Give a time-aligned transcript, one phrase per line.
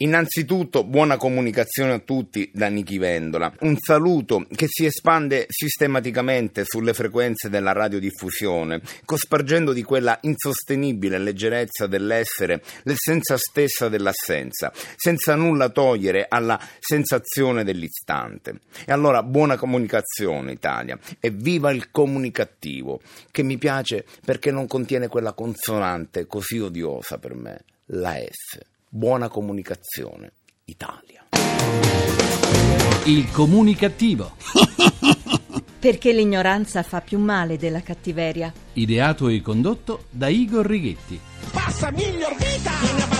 [0.00, 3.52] Innanzitutto buona comunicazione a tutti da Nichi Vendola.
[3.62, 11.88] Un saluto che si espande sistematicamente sulle frequenze della radiodiffusione, cospargendo di quella insostenibile leggerezza
[11.88, 18.60] dell'essere l'essenza stessa dell'assenza, senza nulla togliere alla sensazione dell'istante.
[18.86, 23.00] E allora buona comunicazione Italia e viva il comunicativo,
[23.32, 28.76] che mi piace perché non contiene quella consonante così odiosa per me, la F.
[28.90, 30.32] Buona comunicazione,
[30.64, 31.26] Italia.
[33.04, 34.32] Il comunicativo.
[35.78, 38.50] Perché l'ignoranza fa più male della cattiveria.
[38.72, 41.20] Ideato e condotto da Igor Righetti.
[41.52, 43.17] Passa miglior vita!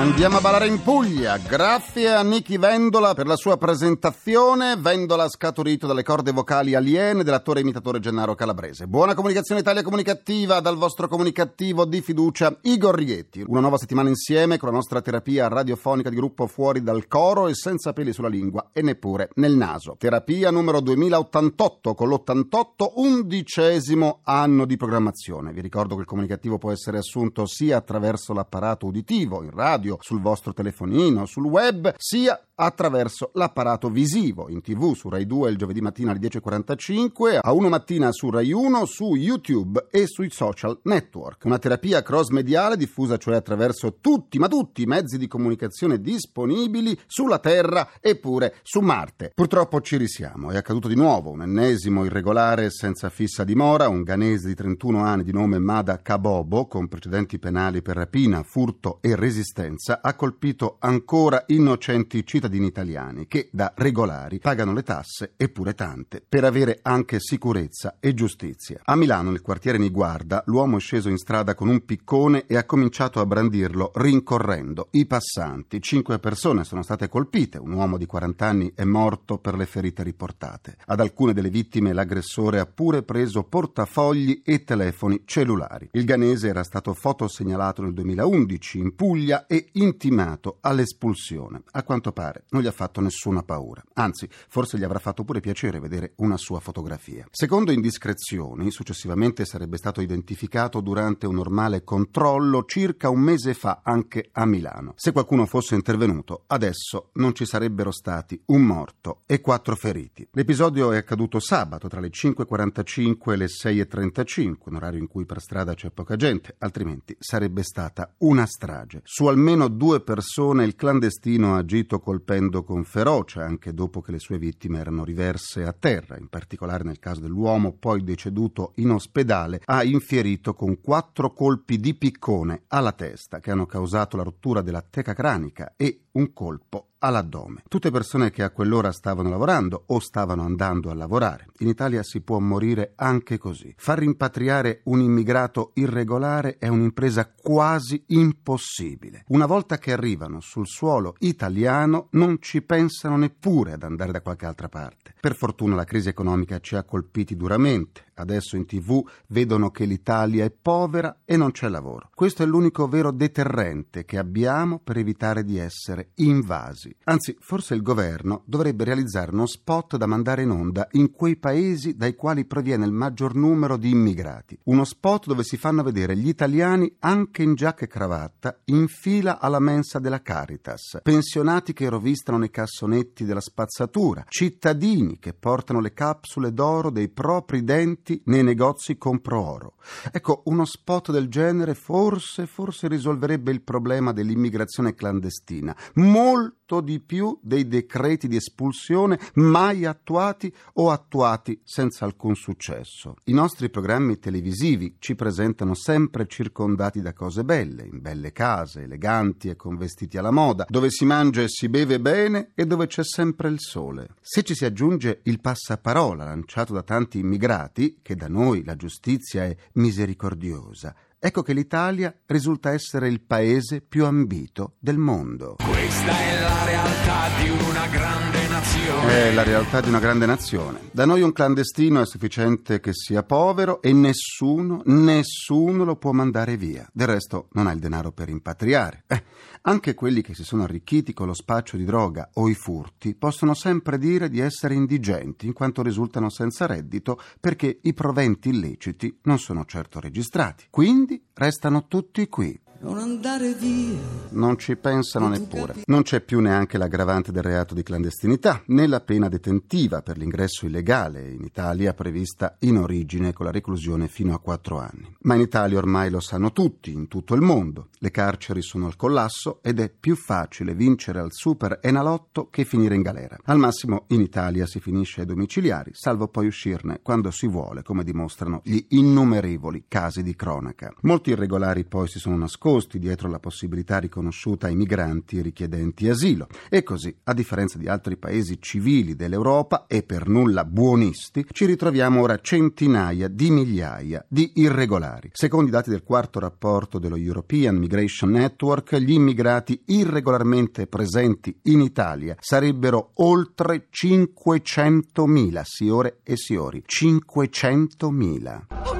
[0.00, 1.36] Andiamo a ballare in Puglia.
[1.36, 4.76] Grazie a Nichi Vendola per la sua presentazione.
[4.76, 8.86] Vendola scaturito dalle corde vocali aliene dell'attore imitatore Gennaro Calabrese.
[8.86, 13.44] Buona comunicazione Italia comunicativa dal vostro comunicativo di fiducia Igor Righetti.
[13.46, 17.54] Una nuova settimana insieme con la nostra terapia radiofonica di gruppo fuori dal coro e
[17.54, 19.96] senza peli sulla lingua e neppure nel naso.
[19.98, 25.52] Terapia numero 2088 con l'88 undicesimo anno di programmazione.
[25.52, 30.20] Vi ricordo che il comunicativo può essere assunto sia attraverso l'apparato uditivo in radio, sul
[30.20, 35.80] vostro telefonino, sul web, sia attraverso l'apparato visivo in tv su Rai 2 il giovedì
[35.80, 41.44] mattina alle 10.45, a 1 mattina su Rai 1, su YouTube e sui social network.
[41.46, 47.38] Una terapia cross-mediale diffusa cioè attraverso tutti, ma tutti i mezzi di comunicazione disponibili sulla
[47.38, 49.32] Terra e pure su Marte.
[49.34, 54.48] Purtroppo ci risiamo, è accaduto di nuovo un ennesimo irregolare senza fissa dimora, un ghanese
[54.48, 59.79] di 31 anni di nome Mada Kabobo, con precedenti penali per rapina, furto e resistenza,
[59.88, 66.22] ha colpito ancora innocenti cittadini cittadini italiani che da regolari pagano le tasse eppure tante
[66.26, 68.80] per avere anche sicurezza e giustizia.
[68.84, 72.64] A Milano, nel quartiere Niguarda, l'uomo è sceso in strada con un piccone e ha
[72.64, 75.80] cominciato a brandirlo rincorrendo i passanti.
[75.80, 80.02] Cinque persone sono state colpite, un uomo di 40 anni è morto per le ferite
[80.02, 80.76] riportate.
[80.86, 85.88] Ad alcune delle vittime l'aggressore ha pure preso portafogli e telefoni cellulari.
[85.92, 91.62] Il ganese era stato fotosegnalato nel 2011 in Puglia e intimato all'espulsione.
[91.72, 93.82] A quanto pare non gli ha fatto nessuna paura.
[93.94, 97.26] Anzi, forse gli avrà fatto pure piacere vedere una sua fotografia.
[97.30, 104.28] Secondo indiscrezioni, successivamente sarebbe stato identificato durante un normale controllo circa un mese fa anche
[104.32, 104.94] a Milano.
[104.96, 110.26] Se qualcuno fosse intervenuto, adesso non ci sarebbero stati un morto e quattro feriti.
[110.32, 115.40] L'episodio è accaduto sabato tra le 5.45 e le 6.35, un orario in cui per
[115.40, 119.00] strada c'è poca gente, altrimenti sarebbe stata una strage.
[119.04, 124.12] Su almeno due persone il clandestino ha agito col colpendo con ferocia anche dopo che
[124.12, 128.90] le sue vittime erano riverse a terra, in particolare nel caso dell'uomo poi deceduto in
[128.90, 134.60] ospedale, ha infierito con quattro colpi di piccone alla testa che hanno causato la rottura
[134.60, 137.62] della teca cranica e un colpo all'addome.
[137.68, 141.46] Tutte persone che a quell'ora stavano lavorando o stavano andando a lavorare.
[141.58, 143.74] In Italia si può morire anche così.
[143.76, 149.24] Far rimpatriare un immigrato irregolare è un'impresa quasi impossibile.
[149.28, 154.46] Una volta che arrivano sul suolo italiano non ci pensano neppure ad andare da qualche
[154.46, 155.14] altra parte.
[155.18, 158.08] Per fortuna la crisi economica ci ha colpiti duramente.
[158.20, 162.10] Adesso in tv vedono che l'Italia è povera e non c'è lavoro.
[162.14, 166.94] Questo è l'unico vero deterrente che abbiamo per evitare di essere invasi.
[167.04, 171.96] Anzi, forse il governo dovrebbe realizzare uno spot da mandare in onda in quei paesi
[171.96, 174.58] dai quali proviene il maggior numero di immigrati.
[174.64, 179.38] Uno spot dove si fanno vedere gli italiani anche in giacca e cravatta in fila
[179.38, 185.92] alla mensa della Caritas, pensionati che rovistano nei cassonetti della spazzatura, cittadini che portano le
[185.92, 189.74] capsule d'oro dei propri denti nei negozi compro oro.
[190.12, 197.38] Ecco, uno spot del genere forse, forse risolverebbe il problema dell'immigrazione clandestina, molto di più
[197.42, 203.16] dei decreti di espulsione mai attuati o attuati senza alcun successo.
[203.24, 209.48] I nostri programmi televisivi ci presentano sempre circondati da cose belle, in belle case, eleganti
[209.48, 213.02] e con vestiti alla moda, dove si mangia e si beve bene e dove c'è
[213.04, 214.14] sempre il sole.
[214.20, 219.44] Se ci si aggiunge il passaparola lanciato da tanti immigrati, che da noi la giustizia
[219.44, 225.56] è misericordiosa, ecco che l'Italia risulta essere il paese più ambito del mondo.
[225.56, 228.29] Questa è la realtà di una grande
[228.60, 229.12] nazione.
[229.12, 230.90] È la realtà di una grande nazione.
[230.92, 236.56] Da noi un clandestino è sufficiente che sia povero e nessuno, nessuno lo può mandare
[236.56, 236.86] via.
[236.92, 239.04] Del resto non ha il denaro per rimpatriare.
[239.06, 239.22] Eh,
[239.62, 243.54] anche quelli che si sono arricchiti con lo spaccio di droga o i furti possono
[243.54, 249.38] sempre dire di essere indigenti in quanto risultano senza reddito perché i proventi illeciti non
[249.38, 250.66] sono certo registrati.
[250.68, 252.58] Quindi restano tutti qui.
[252.82, 253.98] Non andare via.
[254.30, 255.74] Non ci pensano neppure.
[255.84, 260.64] Non c'è più neanche l'aggravante del reato di clandestinità, né la pena detentiva per l'ingresso
[260.64, 265.14] illegale in Italia prevista in origine con la reclusione fino a quattro anni.
[265.22, 267.88] Ma in Italia ormai lo sanno tutti, in tutto il mondo.
[267.98, 272.94] Le carceri sono al collasso ed è più facile vincere al super enalotto che finire
[272.94, 273.36] in galera.
[273.44, 278.04] Al massimo in Italia si finisce ai domiciliari, salvo poi uscirne quando si vuole, come
[278.04, 280.94] dimostrano gli innumerevoli casi di cronaca.
[281.02, 282.68] Molti irregolari poi si sono nascosti
[282.98, 286.46] dietro la possibilità riconosciuta ai migranti richiedenti asilo.
[286.68, 292.20] E così, a differenza di altri paesi civili dell'Europa e per nulla buonisti, ci ritroviamo
[292.20, 295.30] ora centinaia di migliaia di irregolari.
[295.32, 301.80] Secondo i dati del quarto rapporto dello European Migration Network, gli immigrati irregolarmente presenti in
[301.80, 306.84] Italia sarebbero oltre 500.000, signore e signori.
[306.86, 308.99] 500.000.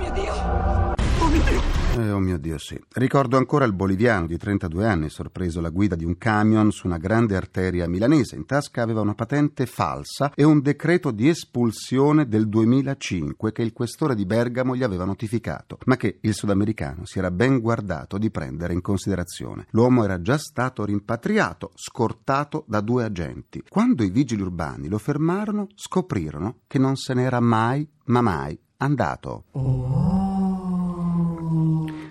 [2.00, 2.80] Eh, oh mio Dio, sì.
[2.94, 6.96] Ricordo ancora il boliviano di 32 anni, sorpreso alla guida di un camion su una
[6.96, 8.36] grande arteria milanese.
[8.36, 13.74] In tasca aveva una patente falsa e un decreto di espulsione del 2005 che il
[13.74, 18.30] questore di Bergamo gli aveva notificato, ma che il sudamericano si era ben guardato di
[18.30, 19.66] prendere in considerazione.
[19.72, 23.62] L'uomo era già stato rimpatriato, scortato da due agenti.
[23.68, 30.29] Quando i vigili urbani lo fermarono, scoprirono che non se n'era mai, ma mai andato.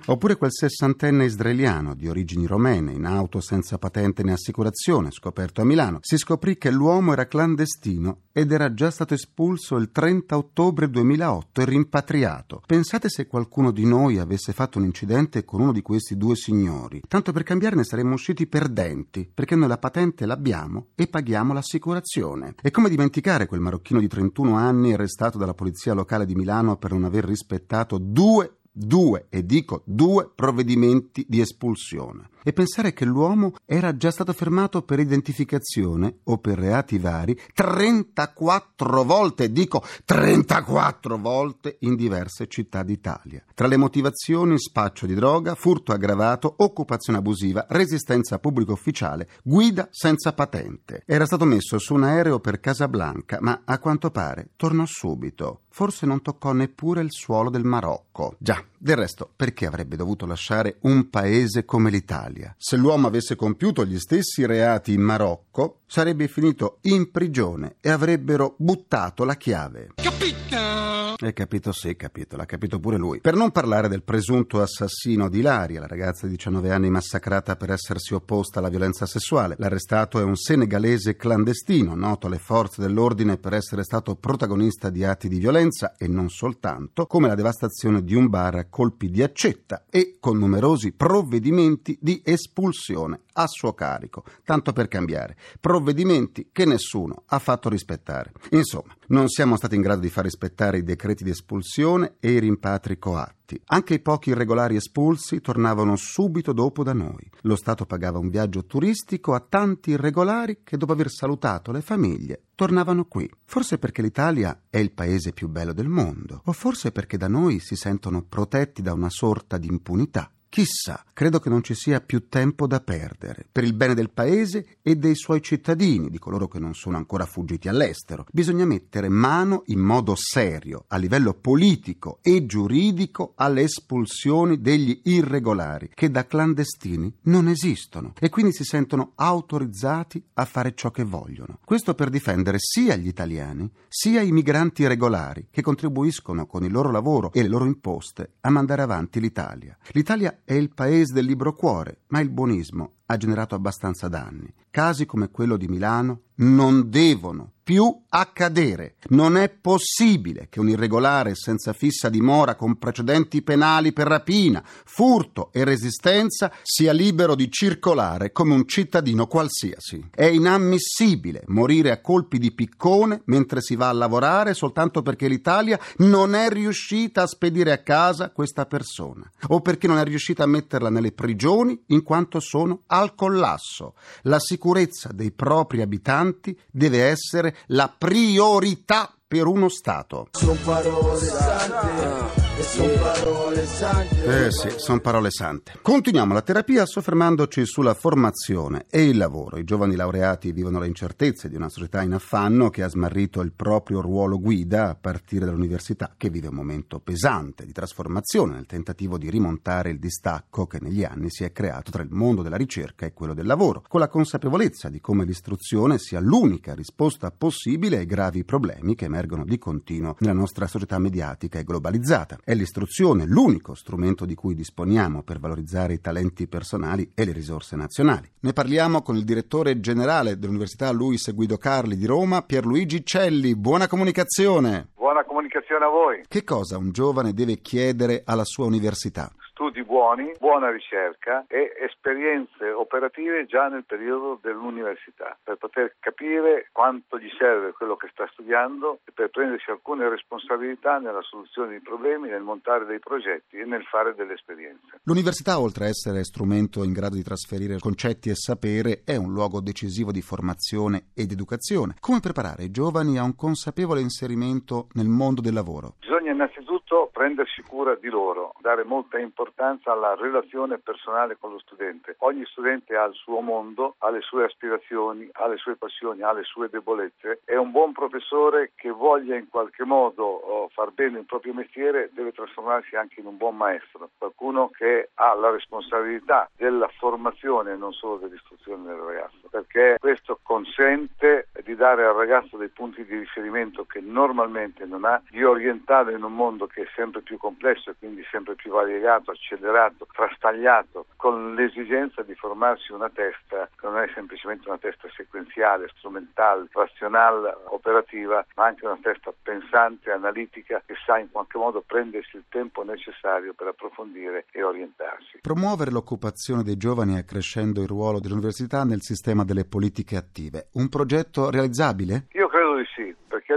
[0.09, 5.65] Oppure quel sessantenne israeliano di origini romene, in auto senza patente né assicurazione, scoperto a
[5.65, 5.99] Milano.
[6.01, 11.61] Si scoprì che l'uomo era clandestino ed era già stato espulso il 30 ottobre 2008
[11.61, 12.63] e rimpatriato.
[12.65, 17.03] Pensate se qualcuno di noi avesse fatto un incidente con uno di questi due signori.
[17.07, 22.55] Tanto per cambiare ne saremmo usciti perdenti, perché noi la patente l'abbiamo e paghiamo l'assicurazione.
[22.63, 26.93] E come dimenticare quel marocchino di 31 anni arrestato dalla polizia locale di Milano per
[26.93, 32.29] non aver rispettato due due, e dico due, provvedimenti di espulsione.
[32.43, 39.03] E pensare che l'uomo era già stato fermato per identificazione o per reati vari 34
[39.03, 43.43] volte, dico 34 volte in diverse città d'Italia.
[43.53, 50.33] Tra le motivazioni spaccio di droga, furto aggravato, occupazione abusiva, resistenza pubblico ufficiale, guida senza
[50.33, 51.03] patente.
[51.05, 55.61] Era stato messo su un aereo per Casablanca, ma a quanto pare tornò subito.
[55.69, 58.35] Forse non toccò neppure il suolo del Marocco.
[58.37, 62.28] Già, del resto, perché avrebbe dovuto lasciare un paese come l'Italia?
[62.57, 68.55] Se l'uomo avesse compiuto gli stessi reati in Marocco, sarebbe finito in prigione e avrebbero
[68.57, 69.89] buttato la chiave.
[69.95, 70.98] Capito?
[71.21, 71.73] Hai capito?
[71.73, 73.19] Sì, capito, l'ha capito pure lui.
[73.19, 77.71] Per non parlare del presunto assassino di Ilaria, la ragazza di 19 anni massacrata per
[77.71, 79.55] essersi opposta alla violenza sessuale.
[79.57, 85.27] L'arrestato è un senegalese clandestino, noto alle forze dell'ordine per essere stato protagonista di atti
[85.27, 89.83] di violenza e non soltanto, come la devastazione di un bar a colpi di accetta
[89.89, 95.35] e con numerosi provvedimenti di espulsione a suo carico, tanto per cambiare.
[95.59, 98.31] Provvedimenti che nessuno ha fatto rispettare.
[98.51, 102.39] Insomma, non siamo stati in grado di far rispettare i decreti di espulsione e i
[102.39, 103.59] rimpatri coatti.
[103.65, 107.29] Anche i pochi irregolari espulsi tornavano subito dopo da noi.
[107.41, 112.43] Lo Stato pagava un viaggio turistico a tanti irregolari che dopo aver salutato le famiglie
[112.55, 113.29] tornavano qui.
[113.45, 117.59] Forse perché l'Italia è il paese più bello del mondo, o forse perché da noi
[117.59, 120.31] si sentono protetti da una sorta di impunità.
[120.49, 123.45] Chissà, credo che non ci sia più tempo da perdere.
[123.51, 127.25] Per il bene del paese e dei suoi cittadini, di coloro che non sono ancora
[127.25, 134.61] fuggiti all'estero, bisogna mettere mano in modo serio, a livello politico e giuridico, alle espulsioni
[134.61, 140.89] degli irregolari, che da clandestini non esistono e quindi si sentono autorizzati a fare ciò
[140.89, 141.59] che vogliono.
[141.65, 146.91] Questo per difendere sia gli italiani, sia i migranti regolari, che contribuiscono con il loro
[146.91, 149.77] lavoro e le loro imposte a mandare avanti l'Italia.
[149.91, 154.53] L'Italia è il paese del libro cuore, ma il buonismo ha generato abbastanza danni.
[154.69, 158.95] Casi come quello di Milano non devono più accadere.
[159.09, 165.51] Non è possibile che un irregolare senza fissa dimora con precedenti penali per rapina, furto
[165.51, 170.09] e resistenza sia libero di circolare come un cittadino qualsiasi.
[170.09, 175.79] È inammissibile morire a colpi di piccone mentre si va a lavorare soltanto perché l'Italia
[175.97, 180.47] non è riuscita a spedire a casa questa persona o perché non è riuscita a
[180.47, 183.95] metterla nelle prigioni in quanto sono al collasso.
[184.23, 190.27] La sicurezza dei propri abitanti deve essere la priorità per uno Stato.
[190.31, 194.45] Sono parole sante e sono parole sante.
[194.45, 195.71] Eh sì, sono parole sante.
[195.81, 199.57] Continuiamo la terapia soffermandoci sulla formazione e il lavoro.
[199.57, 203.53] I giovani laureati vivono le incertezze di una società in affanno che ha smarrito il
[203.53, 209.17] proprio ruolo guida a partire dall'università, che vive un momento pesante di trasformazione nel tentativo
[209.17, 213.05] di rimontare il distacco che negli anni si è creato tra il mondo della ricerca
[213.05, 218.05] e quello del lavoro, con la consapevolezza di come l'istruzione sia l'unica risposta possibile ai
[218.05, 222.37] gravi problemi che emergono di continuo nella nostra società mediatica e globalizzata.
[222.49, 227.75] È l'istruzione l'unico strumento di cui disponiamo per valorizzare i talenti personali e le risorse
[227.75, 228.27] nazionali.
[228.39, 233.55] Ne parliamo con il direttore generale dell'Università Luis Guido Carli di Roma, Pierluigi Celli.
[233.55, 234.87] Buona comunicazione!
[234.95, 236.23] Buona comunicazione a voi.
[236.27, 239.31] Che cosa un giovane deve chiedere alla sua università?
[239.59, 247.19] Studi buoni, buona ricerca e esperienze operative già nel periodo dell'università per poter capire quanto
[247.19, 252.29] gli serve quello che sta studiando e per prendersi alcune responsabilità nella soluzione di problemi,
[252.29, 255.01] nel montare dei progetti e nel fare delle esperienze.
[255.03, 259.59] L'università, oltre a essere strumento in grado di trasferire concetti e sapere, è un luogo
[259.59, 261.95] decisivo di formazione ed educazione.
[261.99, 265.95] Come preparare i giovani a un consapevole inserimento nel mondo del lavoro?
[265.99, 266.68] Bisogna innanzitutto
[267.19, 272.15] prendersi cura di loro, dare molta importanza alla relazione personale con lo studente.
[272.19, 276.31] Ogni studente ha il suo mondo, ha le sue aspirazioni, ha le sue passioni, ha
[276.31, 281.19] le sue debolezze e un buon professore che voglia in qualche modo oh, far bene
[281.19, 286.49] il proprio mestiere deve trasformarsi anche in un buon maestro, qualcuno che ha la responsabilità
[286.55, 292.55] della formazione e non solo dell'istruzione del ragazzo, perché questo consente di dare al ragazzo
[292.55, 296.87] dei punti di riferimento che normalmente non ha, di orientarlo in un mondo che è
[297.09, 303.09] sempre più complesso e quindi sempre più variegato, accelerato, frastagliato, con l'esigenza di formarsi una
[303.09, 309.33] testa che non è semplicemente una testa sequenziale, strumentale, razionale, operativa, ma anche una testa
[309.41, 315.39] pensante, analitica, che sa in qualche modo prendersi il tempo necessario per approfondire e orientarsi.
[315.41, 320.67] Promuovere l'occupazione dei giovani accrescendo il ruolo dell'università nel sistema delle politiche attive.
[320.73, 322.27] Un progetto realizzabile?
[322.33, 322.58] Io credo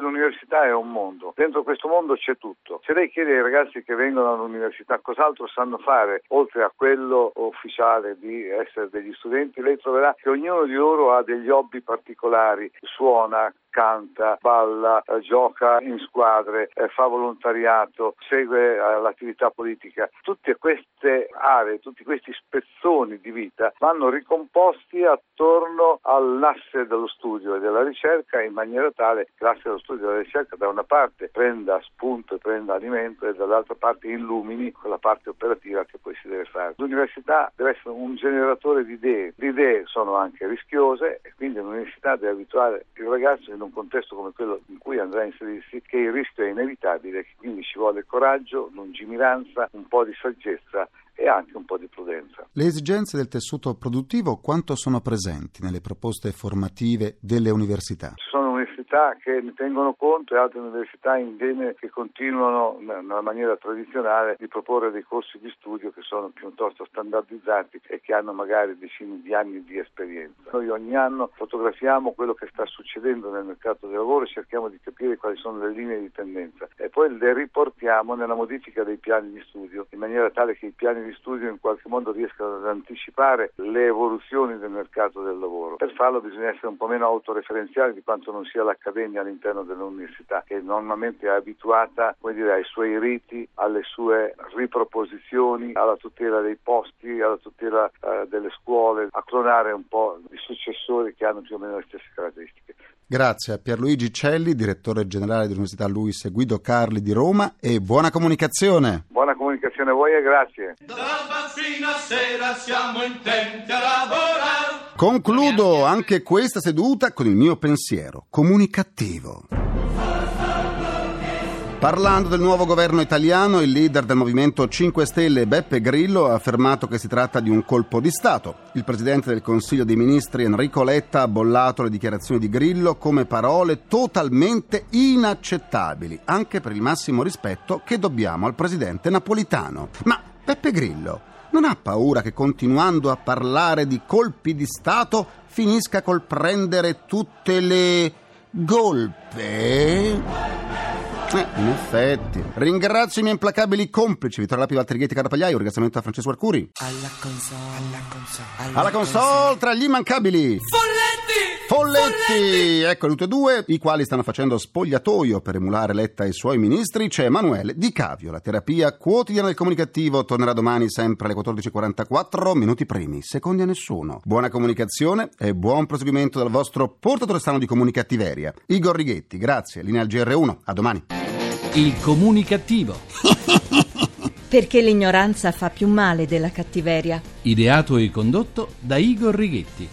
[0.03, 1.33] l'università è un mondo.
[1.37, 2.81] Dentro questo mondo c'è tutto.
[2.85, 8.19] Se lei chiede ai ragazzi che vengono all'università cos'altro sanno fare, oltre a quello ufficiale
[8.19, 13.53] di essere degli studenti, lei troverà che ognuno di loro ha degli hobby particolari, suona,
[13.73, 20.09] canta, balla, eh, gioca in squadre, eh, fa volontariato, segue eh, l'attività politica.
[20.21, 27.61] Tutte queste aree, tutti questi spezzoni di vita vanno ricomposti attorno all'asse dello studio e
[27.61, 31.31] della ricerca in maniera tale che l'asse dello studio e della ricerca da una parte
[31.31, 36.29] prenda spunto e prenda alimento e dall'altra parte illumini quella parte operativa che poi si
[36.29, 36.75] deve fare.
[36.77, 39.33] L'università deve essere un generatore di idee.
[39.37, 44.17] Le idee sono anche rischiose e quindi l'università deve abituare il ragazzo in un contesto
[44.17, 48.05] come quello in cui andrà a inserirsi che il rischio è inevitabile, quindi ci vuole
[48.05, 52.47] coraggio, lungimiranza, un po' di saggezza e anche un po' di prudenza.
[52.53, 58.15] Le esigenze del tessuto produttivo quanto sono presenti nelle proposte formative delle università?
[58.17, 63.57] Sono università che ne tengono conto e altre università in genere che continuano nella maniera
[63.57, 68.79] tradizionale di proporre dei corsi di studio che sono piuttosto standardizzati e che hanno magari
[68.79, 70.51] decine di anni di esperienza.
[70.53, 74.79] Noi ogni anno fotografiamo quello che sta succedendo nel mercato del lavoro e cerchiamo di
[74.81, 79.33] capire quali sono le linee di tendenza e poi le riportiamo nella modifica dei piani
[79.33, 82.67] di studio in maniera tale che i piani di studio in qualche modo riescano ad
[82.67, 85.77] anticipare le evoluzioni del mercato del lavoro.
[85.77, 90.45] Per farlo bisogna essere un po' meno autoreferenziali di quanto non sia l'accademia all'interno dell'università,
[90.47, 97.21] che normalmente è abituata dire, ai suoi riti, alle sue riproposizioni, alla tutela dei posti,
[97.21, 101.59] alla tutela eh, delle scuole, a clonare un po' i successori che hanno più o
[101.59, 102.75] meno le stesse caratteristiche.
[103.07, 109.05] Grazie a Pierluigi Celli, direttore generale dell'Università Luis Guido Carli di Roma e buona comunicazione.
[109.09, 110.77] Buona comunicazione a voi e grazie.
[110.87, 114.92] Dal mattino a sera siamo intenti a lavorare.
[115.03, 119.49] Concludo anche questa seduta con il mio pensiero comunicativo.
[121.81, 126.87] Parlando del nuovo governo italiano, il leader del Movimento 5 Stelle, Beppe Grillo, ha affermato
[126.87, 128.55] che si tratta di un colpo di Stato.
[128.75, 133.25] Il presidente del Consiglio dei Ministri, Enrico Letta, ha bollato le dichiarazioni di Grillo come
[133.25, 139.89] parole totalmente inaccettabili, anche per il massimo rispetto che dobbiamo al presidente napolitano.
[140.05, 146.03] Ma Beppe Grillo non ha paura che continuando a parlare di colpi di Stato finisca
[146.03, 148.13] col prendere tutte le
[148.51, 150.21] golpe?
[151.35, 152.43] Eh, in effetti.
[152.55, 156.71] Ringrazio i miei implacabili complici, Vittorio Lapi, Valtteri Ghetti, Carapagliaio, un ringraziamento a Francesco Arcuri.
[156.75, 160.59] Alla console, alla console, Alla console tra gli immancabili
[161.69, 162.83] Folletti!
[162.83, 166.59] Ecco tutti e due, i quali stanno facendo spogliatoio per emulare Letta e i suoi
[166.59, 167.09] ministri.
[167.09, 168.31] C'è Emanuele Di Cavio.
[168.31, 174.21] La terapia quotidiana del comunicativo tornerà domani sempre alle 14.44, minuti primi, secondi a nessuno.
[174.25, 178.53] Buona comunicazione e buon proseguimento dal vostro portatore strano di comunicattiveria.
[178.67, 179.83] Igor Righetti, grazie.
[179.83, 180.57] Linea al GR1.
[180.65, 181.05] A domani.
[181.75, 182.99] Il comunicativo.
[184.49, 187.23] Perché l'ignoranza fa più male della cattiveria.
[187.43, 189.89] Ideato e condotto da Igor Righetti.